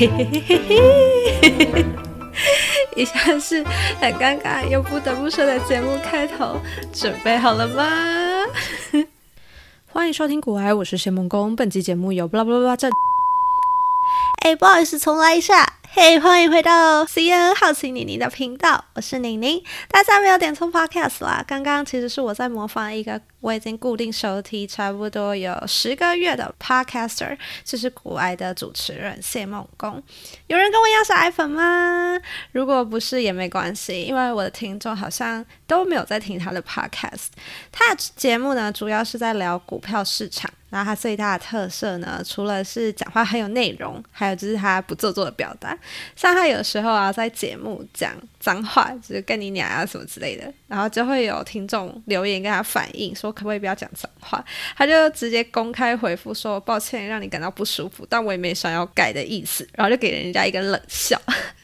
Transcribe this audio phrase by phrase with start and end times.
[0.00, 1.86] 嘿嘿嘿嘿嘿，
[2.96, 3.62] 以下是
[4.00, 6.58] 很尴尬又不得不说的节目开头，
[6.90, 8.46] 准备好了吗？
[9.92, 11.54] 欢迎收听古埃，我是谢梦工。
[11.54, 12.90] 本期节目由布拉布拉布拉正。
[14.42, 15.74] 哎，不好意思，重来一下。
[15.92, 19.62] 嘿，欢迎回到 C N 好奇妮妮的频道，我是妮妮。
[19.90, 30.02] 大家没有点错 Podcast 啦，刚刚其实是我在模仿一个我已经固定收听差不多有十个月的 Podcaster，就是古爱的主持人谢梦工。
[30.46, 32.18] 有人跟我一样是爱粉吗？
[32.52, 37.28] 如果不是也没关系，因为我的听众好像都没有在听他的 Podcast。
[37.72, 40.50] 他的节目呢，主要是在聊股票市场。
[40.70, 45.76] 然后他最大的特色呢，除了是讲话很有内容，还有就是他不做作的表达。
[46.14, 54.44] 像他有时候啊，在节目讲脏话，就是跟你娘啊什么之类的，然后就会有听众留言跟他反映说，可不可以不要讲脏话？
[54.76, 61.20] 他就直接公开回复说，抱歉让你感到不舒服，但我也没想要改的意思，然后就给人家一个冷笑。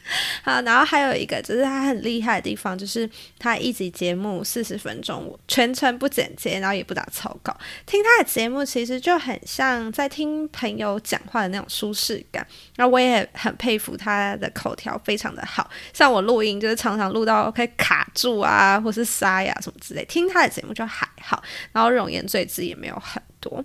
[0.43, 7.55] 好，然后还有一个就是他很厉害的地方，就是他一集节目四十分钟，全程不剪接，然后也不打草稿。
[7.85, 12.45] 听他的节目其实就很像在听朋友讲话的那种舒适感。
[12.75, 20.05] 然后我也很佩服他的口条非常的好，像我录音就是常常录到可以卡住啊，或是沙哑什么之类。
[20.05, 23.63] 听他的节目就还好，然后容颜赘字也没有很多。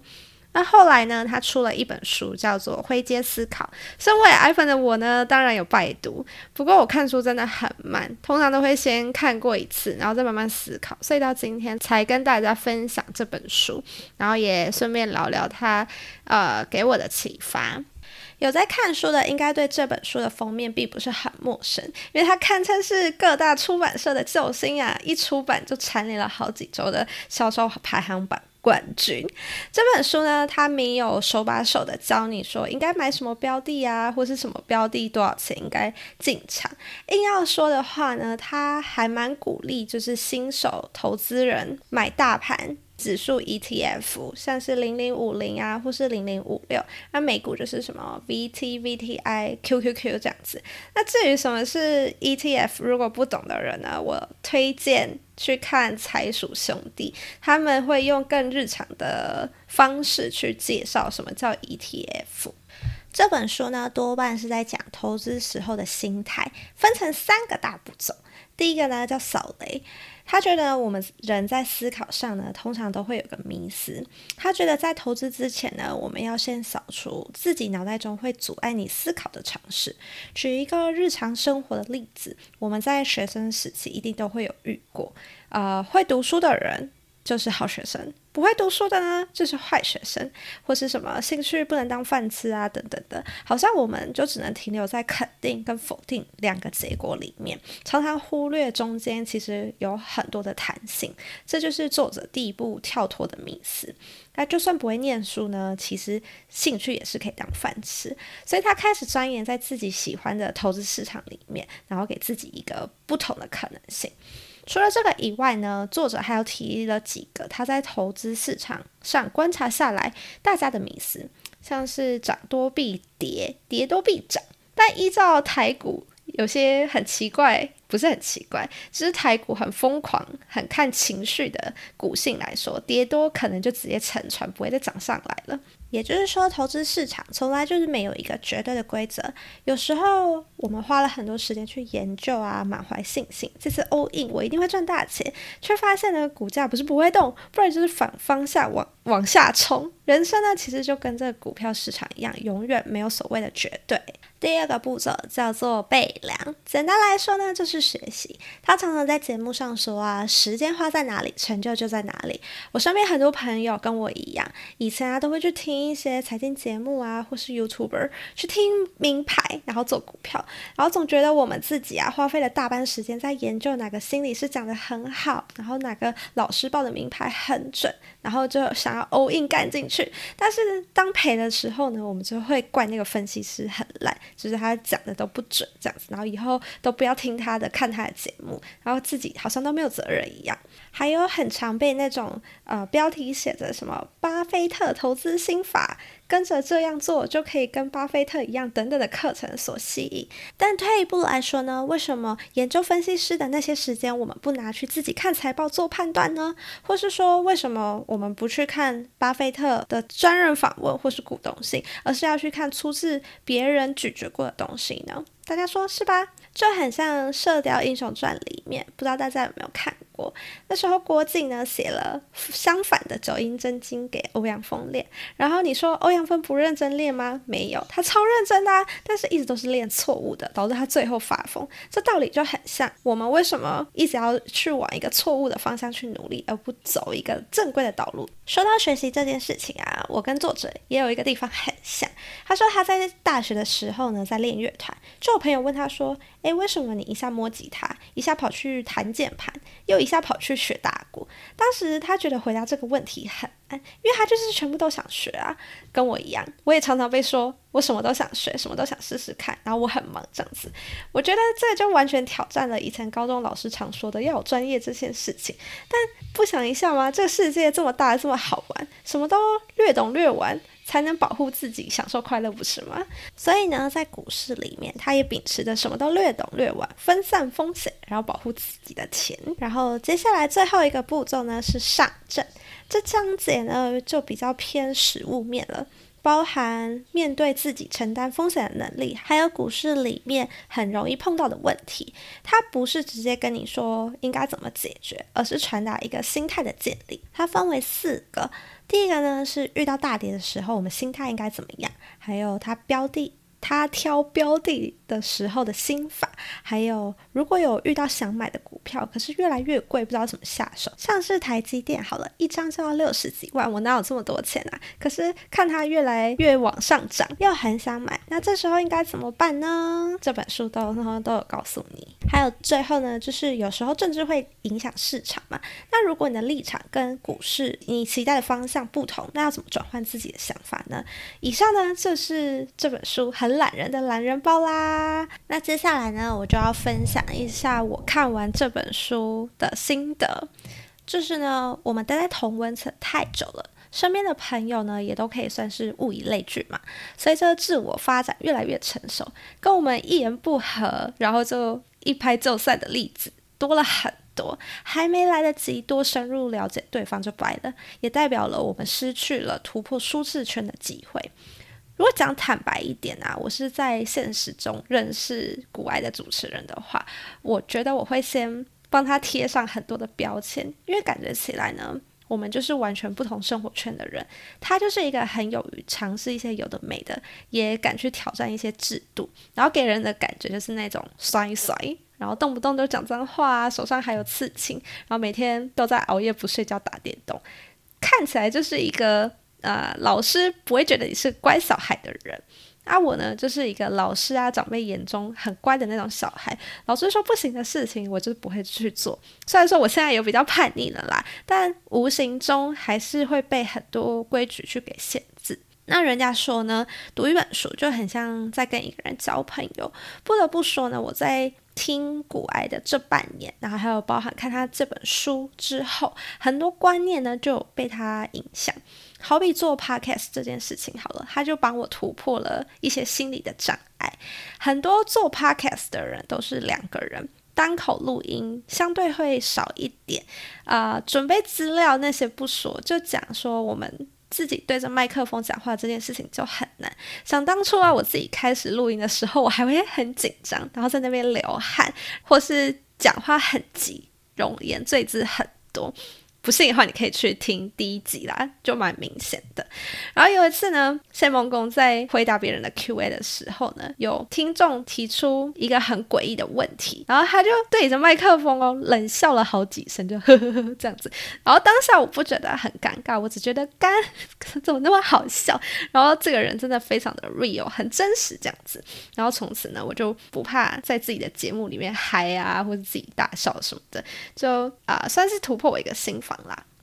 [0.55, 1.25] 那后来呢？
[1.25, 3.65] 他出了一本书，叫做《灰阶思考》。
[3.99, 6.25] 身为 iPhone 的我呢，当然有拜读。
[6.53, 10.97] 不过我看书真的很慢，通常都会先看过一次，然后再慢慢思考。
[11.01, 13.83] 所以到今天才跟大家分享这本书，
[14.19, 15.87] 然后也顺便聊聊他
[16.25, 17.83] 呃给我的启发。
[18.39, 24.99] 有在看书的，应该对这本书的封面并不是很陌生，因为它堪称是各大出版社的救星啊！
[25.05, 28.39] 一出版就蝉联了好几周的销售排行榜。
[28.63, 29.27] 冠军
[29.71, 36.71] 这本书呢，它没有手把手的教你说应该买什么标的啊，或是什么标的多少钱应该进场。
[37.09, 42.77] 硬要说的话呢，它还蛮鼓励就是新手投资人买大盘。
[42.97, 46.81] 指数 ETF 像是零零五零啊，或是零零五六，
[47.11, 50.63] 那美股就是什么 VT、VTI、QQQ 这样子。
[50.95, 62.53] 那至于什么是 ETF，如果不懂的人呢，我推荐去看财鼠兄弟，他们会用更日常的方式去介绍什么叫 ETF。
[63.13, 68.15] 这本书呢，多半是在讲投资时候的心态，分成三个大步骤。
[68.57, 69.83] 第一个呢叫扫雷。
[70.25, 74.05] 他觉得我们人在思考上呢，通常都会有个迷思。
[74.37, 79.95] 他觉得在投资之前呢，我们要先扫除自己脑袋中会阻碍你思考的尝试。
[80.35, 85.13] 举一个日常生活的例子，我们在学生时期一定都会有遇过，
[85.51, 86.91] 呃，会读书的人。
[87.25, 90.29] 就是好学生，不会读书的呢，就是坏学生，
[90.63, 101.15] 或是什么兴趣不能当饭吃啊，等等的，好像我们就只能停留在肯定跟否定两个结果里面，常常忽略中间其实有很多的弹性，
[101.47, 103.95] 这就是作者第一步跳脱的迷思。
[104.35, 114.11] 那就算不会念书呢，其实兴趣也是可以当饭吃，所以他开始钻研在自己喜欢的投资市场里面，然后给自己一个不同的可能性。
[114.65, 121.29] 除了这个以外呢，作者还有提了几个他在投资市场上观察下来大家的迷思，
[121.61, 124.43] 像是涨多必跌，跌多必涨。
[124.75, 135.61] 但依照台股有些很奇怪，不是很奇怪，只是台股很疯狂、很看情绪的股性来说，跌多可能就直接沉船，不会再涨上来了。
[135.93, 139.23] 也就是说，投资市场从来就是没有一个绝对的规则。
[139.65, 149.91] 有时候我们花了很多时间去研究啊，满怀信心，这次 all in 我一定会赚大钱，却发现呢，股价不是不会动，不然就是反方向往往下冲。
[150.05, 154.01] 人生呢，其实就跟这个股票市场一样，永远没有所谓的绝对。
[154.41, 158.37] 第二个步骤叫做备粮，简单来说呢，就是学习。
[158.61, 162.41] 他常常在节目上说啊，时间花在哪里，成就就在哪里。
[162.73, 164.45] 我身边很多朋友跟我一样，
[164.79, 170.45] 以前啊都会去听一些财经节目啊，或是 YouTuber 去听名牌，然后做股票，
[170.75, 180.11] 然后总觉得我们自己啊花费了大半时间在研究哪个心理师讲的很好，然后哪个老师报的名牌很准，然后就想然后 all in 干进去。
[180.37, 180.61] 但是
[180.93, 184.17] 当赔的时候呢，我们就会怪那个分析师很烂。
[184.37, 190.59] 就是他讲的都不准这样子，然后以后都不要听他的，看他的节目，然后自己好像都没有责任一样。
[190.91, 195.99] 还有很常被那种呃标题写着什么巴菲特投资心法。
[196.33, 200.27] 跟着这样做就可以跟巴菲特一样等等的课程所吸引。
[200.57, 206.57] 但退一步来说呢，为什么研究分析师的那些时间我们不拿去自己看财报做判断呢？
[206.81, 215.23] 或是说为什么我们不去看巴菲特的专人访问或是股东信，而是要去看出自别人咀嚼过的东西呢？
[215.45, 216.29] 大家说是吧？
[216.55, 219.95] 就很像《射雕英雄传》里面，不知道大家有没有看
[220.69, 227.41] 那时候郭靖呢写了相反的九阴真经给欧阳锋练，然后你说欧阳锋不认真练吗？
[227.47, 228.71] 没有，他超认真的，
[229.05, 231.67] 但是一直都是练错误的，导致他最后发疯。
[231.91, 238.29] 这道理就很像，我们为什么一直要去往一个错误的方向去努力，而不走一个正规的道路？
[238.45, 242.11] 说到学习这件事情啊，我跟作者也有一个地方很像。
[242.45, 246.17] 他说他在大学的时候呢，在练乐团，就有朋友问他说。
[246.43, 249.53] 诶，为什么你一下摸吉他，一下跑去弹键盘，
[249.87, 251.27] 又一下跑去学打鼓？
[251.57, 255.57] 当时他觉得回答这个问题很难，因为他就是全部都想学啊，
[255.93, 260.71] 跟我一样，我也常常被说我什么都想学，什么都想试试看，然后我很忙这样子。
[261.13, 265.55] 我觉得这就完全挑战了以前高中老师常说的要有专业这件事情。
[265.89, 266.01] 但
[266.33, 267.11] 不想一下吗？
[267.11, 269.37] 这个世界这么大，这么好玩，什么都
[269.77, 270.61] 略懂略玩。
[270.93, 273.03] 才能保护自己，享受快乐，不是吗？
[273.35, 279.35] 所以呢，在股市里面，他也秉持着什么都略懂略玩，分散风险，然后保护自己的钱。
[279.57, 282.45] 然后接下来最后一个步骤呢是上证，
[282.91, 285.87] 这章节呢就比较偏实物面了，
[286.21, 292.13] 包含面对自己承担风险的能力，还有股市里面很容易碰到的问题。
[292.43, 297.19] 它不是直接跟你说应该怎么解决，而是传达一个心态的建立。
[297.33, 298.51] 它分为四个。
[298.93, 301.91] 第一个呢是遇到大跌的时候，我们心态应该怎么样？
[302.19, 303.33] 还有它标的。
[303.63, 306.29] 他挑标的的时候的心法，
[306.63, 310.91] 还有如果有遇到想买的股票，可是越来越贵，不知道怎么下手。
[310.99, 314.81] 像是台积电，好了一张就要六十几万，我哪有这么多钱啊？
[314.99, 320.11] 可是看它越来越往上涨，又很想买，那这时候应该怎么办呢？
[320.21, 322.17] 这本书都都有告诉你。
[322.29, 325.61] 还有最后呢，就是有时候政治会影响市场嘛。
[325.93, 331.05] 那如果你的立场跟股市你期待的方向不同，那要怎么转换自己的想法呢？
[331.39, 340.49] 以上呢，这是这本书很懒人的懒人包啦，那接下来呢，我就要分享一下我看完这本书的心得。
[341.05, 346.81] 就是呢，我们待在同温层太久了，身边的朋友呢，也都可以算是物以类聚嘛。
[347.19, 349.27] 随着自我发展越来越成熟，
[349.61, 361.21] 跟我们一言不合，然后就一拍就散的例子多了很多，还没来得及多深入了解对方就掰了，也代表了我们失去了突破舒适圈的机会。
[362.03, 367.07] 如果讲坦白一点啊，我是在现实中认识古爱的主持人的话，
[367.43, 371.97] 我觉得我会先帮他贴上很多的标签，因为感觉起来呢，
[372.27, 374.27] 我们就是完全不同生活圈的人。
[374.59, 381.73] 他就是一个很勇于尝试一些有的没的，也敢去挑战一些制度，然后给人的感觉就是那种衰衰，
[382.19, 384.77] 然后动不动都讲脏话啊，手上还有刺青，
[385.07, 387.41] 然后每天都在熬夜不睡觉打电动，
[388.01, 389.31] 看起来就是一个。
[389.63, 392.43] 呃，老师不会觉得你是乖小孩的人，
[392.85, 396.57] 啊，我呢就是一个老师啊长辈眼中很乖的那种小孩。
[396.87, 399.19] 老师说不行的事情，我就不会去做。
[399.47, 405.23] 虽然说我现在有比较叛逆了啦，但无形中还是会被很多规矩去给限。
[405.87, 409.93] 那人家说呢，读一本书就很像在跟一个人交朋友。
[410.23, 418.75] 不得不说呢，我在听古埃的这半年，然后还有包含看他这本书之后，很多观念呢就被他影响。
[419.21, 424.13] 好比做 podcast 这件事情好了，他就帮我突破了一些心理的障碍。
[424.59, 430.25] 很多做 podcast 的人都是两个人单口录音，相对会少一点。
[430.65, 436.91] 啊，准备资料那些不说，就讲说我们自己对着麦克风讲话这件事情就很难。
[437.23, 445.93] 想当初啊，我自己开始录音的时候，我还会很紧张，然后在那边流汗，或是讲话很急，容颜赘字很多。
[446.43, 449.65] 不信的话，你可以去听第一集啦，就蛮明显的。
[450.13, 461.11] 然后有一次呢，谢梦公在回答别人的 Q&A 的时候呢，有听众提出一个很诡异的问题，然后他就对着麦克风哦冷笑了好几声，就呵呵呵这样子。
[461.45, 463.93] 然后当下我不觉得很尴尬，我只觉得干
[464.65, 465.59] 怎么那么好笑。
[465.93, 468.83] 然后这个人真的非常的 real，很真实这样子。
[469.15, 476.21] 然后从此呢，我就不怕在自己的节目里面嗨啊，或者自己大笑什么的，就啊算是突破我一个心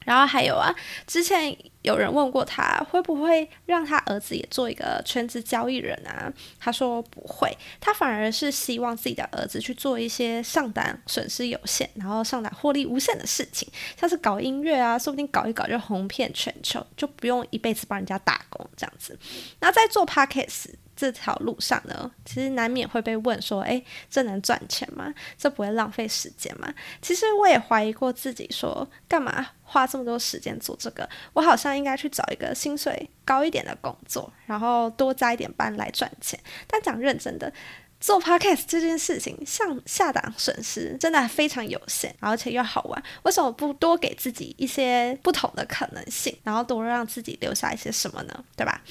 [0.06, 0.74] 然后还有啊，
[1.06, 6.32] 之前有人问过他会不会让他儿子也做一个全职交易人啊？
[6.60, 13.68] 他说不会，他反而是希望自己的儿子去做一些上单损失有限，然后上单获利无限的事情，
[13.98, 19.18] 像是搞音乐啊，说不定搞一搞就红遍全球，就不用一辈子帮人家打工这样子。
[19.62, 25.14] 那在做 podcast 这条路上呢，其实难免会被问说：“诶，这能赚钱吗？
[25.38, 31.08] 这不会浪费时间吗？”其实我也怀疑过自己，说干嘛花这么多时间做这个？
[31.32, 36.40] 我好像应该去找一个薪水高一点的工作，然后多加一点班来赚钱。
[36.68, 37.52] 但讲认真的，
[38.00, 43.04] 做 podcast 这件事情，像下档损失真的非常有限，而且又好玩。
[43.24, 48.44] 为什么不多给自己一些不同的可能性，然后多让自己留下一些什么呢？
[48.56, 48.82] 对吧？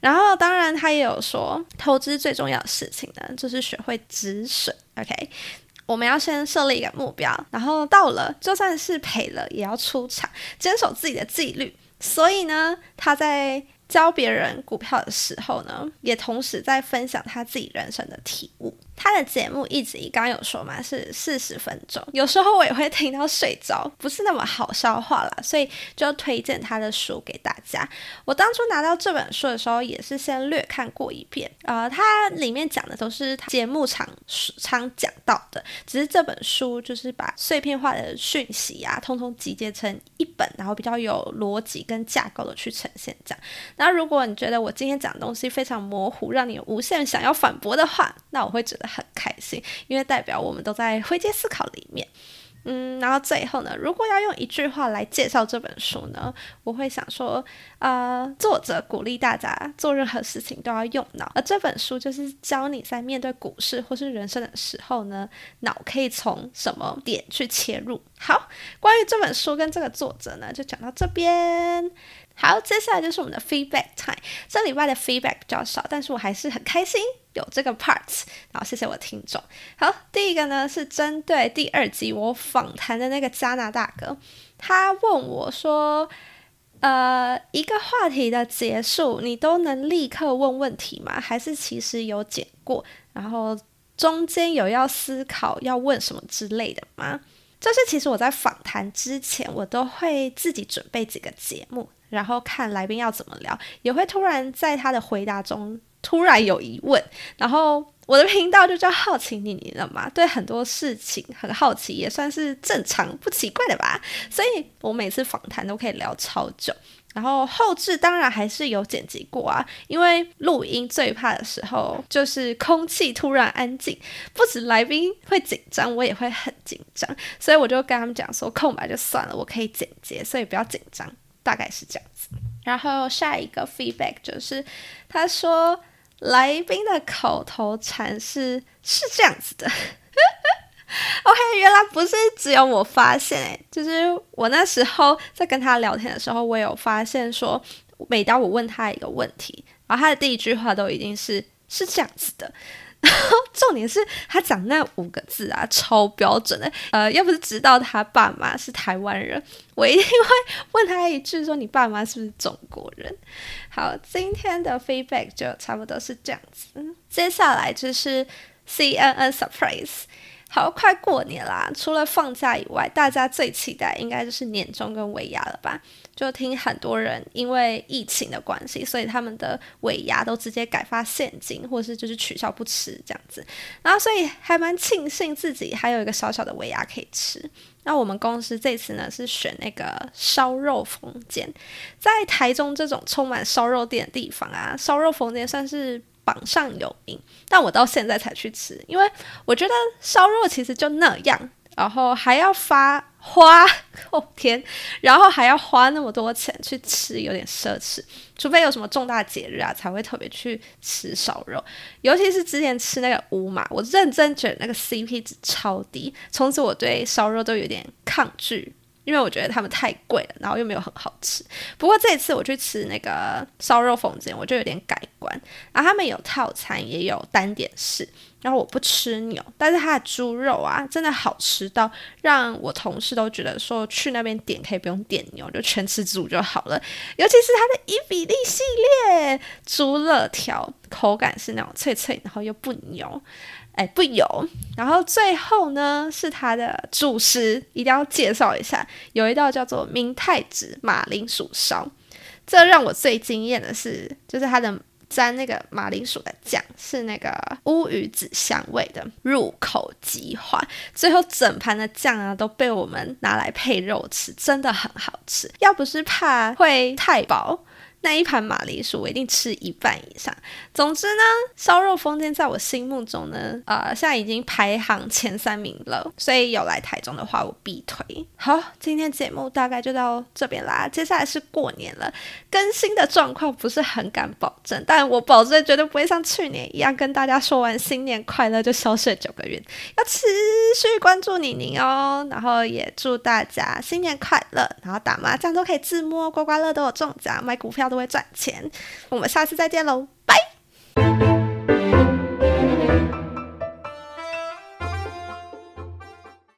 [0.00, 4.74] 然后，当然，他也有说，投资最重要的事情呢，就是学会止损。
[4.96, 5.30] OK，
[5.86, 11.72] 我们要先设立一个目标，然后到了，就算是赔了，也要出场，坚守自己的纪律。
[12.02, 13.64] 所以呢，他在。
[13.88, 18.74] 教别人股票的时候呢，也同时在分享他自己人生的体悟。
[19.02, 27.88] 他的节目一直刚有说嘛，是四十分钟，有时候我也会听到睡着，不是那么好消化啦，所以就推荐他的书给大家。
[28.24, 34.08] 我当初拿到这本书的时候，也是先略看过一遍，呃，它里面讲的都是节目常
[34.58, 43.44] 常讲到的，只是这本书就是把碎片化的讯息啊，通通集结成一本，然后比较有逻辑跟架构的去呈现这样。
[43.76, 52.06] 那如果你觉得我今天讲的东西非常模糊，让你无限想要反驳的话，那我会觉得很开心，因为代表我们都在灰阶思考里面。
[52.64, 56.32] 嗯，然后最后呢，如果要用一句话来介绍这本书呢，
[56.62, 57.44] 我会想说，
[57.80, 65.28] 呃，作者鼓励大家做任何事情都要用脑，而这本书就是教你在面对股市或是人生的时候呢，
[65.60, 68.00] 脑可以从什么点去切入。
[68.20, 71.90] 好，关于这本书跟这个作者呢，就讲到这边。
[72.36, 74.16] 好，接下来就是我们的 feedback time。
[74.48, 77.02] 这礼拜的 feedback 比较少，但是我还是很开心
[77.34, 78.22] 有这个 parts，。
[78.52, 79.42] 然后谢谢我听众。
[79.76, 84.16] 好，第一个呢是针对第二集我访谈的那个加拿大哥，
[84.58, 86.08] 他问我说
[86.80, 91.20] ：“呃，一个话题的结束，你都能立刻问问题吗？
[91.20, 93.58] 还是其实有剪过，然后
[93.96, 97.20] 中间有要思考要问什么之类的吗？”
[97.60, 101.88] 就是其实我在访谈之前，我都会自己准备几个节目。
[102.08, 107.02] 然后看来宾要怎么聊，也会突然在他的回答中突然有疑问。
[107.38, 114.00] 然后我的频道就叫好奇你你了嘛，对很多事情很好奇，也算是正常不奇怪的吧。
[114.28, 116.74] 所以我每次访谈都可以聊超久。
[117.14, 123.98] 然后后置当然还是有剪辑过啊，因为录音最怕的时候就是空气突然安静，
[124.32, 127.08] 不止来宾会紧张，我也会很紧张。
[127.38, 131.06] 所以我就跟他们讲说，空白就算了，我可以剪接，所以不要紧张。
[131.44, 132.28] 大概是这样子，
[132.64, 134.64] 然后下一个 feedback 就是
[135.08, 135.78] 他说
[136.22, 139.66] 来宾的口头禅是是这样子的。
[141.24, 143.90] OK，原来不是只有我发现诶，就是
[144.32, 147.60] 我那时候在跟他聊天的时候，我有发现说，
[148.08, 152.52] 每当我问他一个问题，然后他的第一句话都已经是是这样子的。
[153.02, 156.72] 然 后重点是他讲那五个字啊，超标准的。
[156.92, 159.42] 呃，要不是知道他爸妈是台湾人，
[159.74, 163.12] 我一定会问他一句说：“你爸妈是不是中国人？”
[163.68, 166.68] 好，今天的 feedback 就差不多是这样子。
[167.08, 168.24] 接下来就是
[168.68, 170.04] CNN surprise。
[170.54, 171.70] 好，快过年啦！
[171.74, 175.80] 除了放假以外，大家最期待应该就是年终跟尾牙了吧？
[176.14, 183.42] 就听很多人因为疫情的关系，所以他们的尾牙都直接改发现金，或是就是取消不吃这样子。
[183.80, 187.42] 然后，所以还蛮庆幸自己还有一个小小的尾牙可以吃。
[187.84, 191.50] 那我们公司这次呢是选那个烧肉风间，
[191.98, 196.02] 在台中这种充满烧肉店的地方啊，烧肉风间算是。
[196.24, 199.10] 榜上有名，但我到现在才去吃，因为
[199.44, 203.64] 我觉得烧肉其实就那样，然后还要发花，
[204.10, 204.62] 哦天，
[205.00, 208.02] 然后还要花那么多钱去吃，有点奢侈。
[208.36, 211.62] 除非有什么重大节日啊，才会特别去吃烧肉。
[212.00, 218.74] 尤其是之前吃那个乌马，我认真觉得那个 CP 值超低，从此我对烧肉都有点抗拒。
[219.04, 221.44] 因为我觉得他们太贵了，然后又没有很好吃。
[221.76, 225.40] 不过这次我去吃那个烧肉风间，我就有点改观。
[225.72, 228.08] 然后他们有套餐，也有单点式。
[228.40, 231.88] 然后我不吃牛，但是它的猪肉啊，真的好吃到
[232.22, 236.76] 让我同事都觉得说去那边点可以不用点牛，就全吃猪就好了。
[237.16, 238.64] 尤其是它的伊比利系
[239.06, 243.22] 列猪肋条，口感是那种脆脆，然后又不牛。
[243.72, 244.26] 哎，不油。
[244.76, 248.86] 然后最后呢，是它的主食，一定要介绍一下。
[249.12, 251.86] 有一道叫做明太子马铃薯烧，
[252.46, 257.30] 这让我最惊艳的是，就是它的沾那个马铃薯的酱是那个
[257.64, 260.62] 乌鱼子香味的，入口即化。
[260.94, 265.50] 最后整盘的酱啊都被我们拿来配肉吃，真的很好吃。
[265.60, 267.62] 要不是怕会太饱。
[268.02, 270.34] 那一盘马铃薯我一定吃一半以上。
[270.74, 271.22] 总之呢，
[271.56, 276.12] 烧肉风间在我心目中呢，呃，现在已经排行前三名了。
[276.18, 278.26] 所以有来台中的话，我必推。
[278.34, 280.88] 好，今天节目大概就到这边啦。
[280.90, 282.12] 接下来是过年了，
[282.50, 289.62] 更新的状况不是很敢保证，但我保证绝对不会像去年一样跟大家说完新年快乐就消失九个月。
[289.96, 290.26] 要持
[290.74, 297.91] 续关注你宁哦，然后也祝大家新年快乐，然后打麻将都可以自摸，刮刮乐都有中奖，买股票。
[297.92, 298.70] 都会赚钱。
[299.10, 302.01] 我们下次再见喽拜。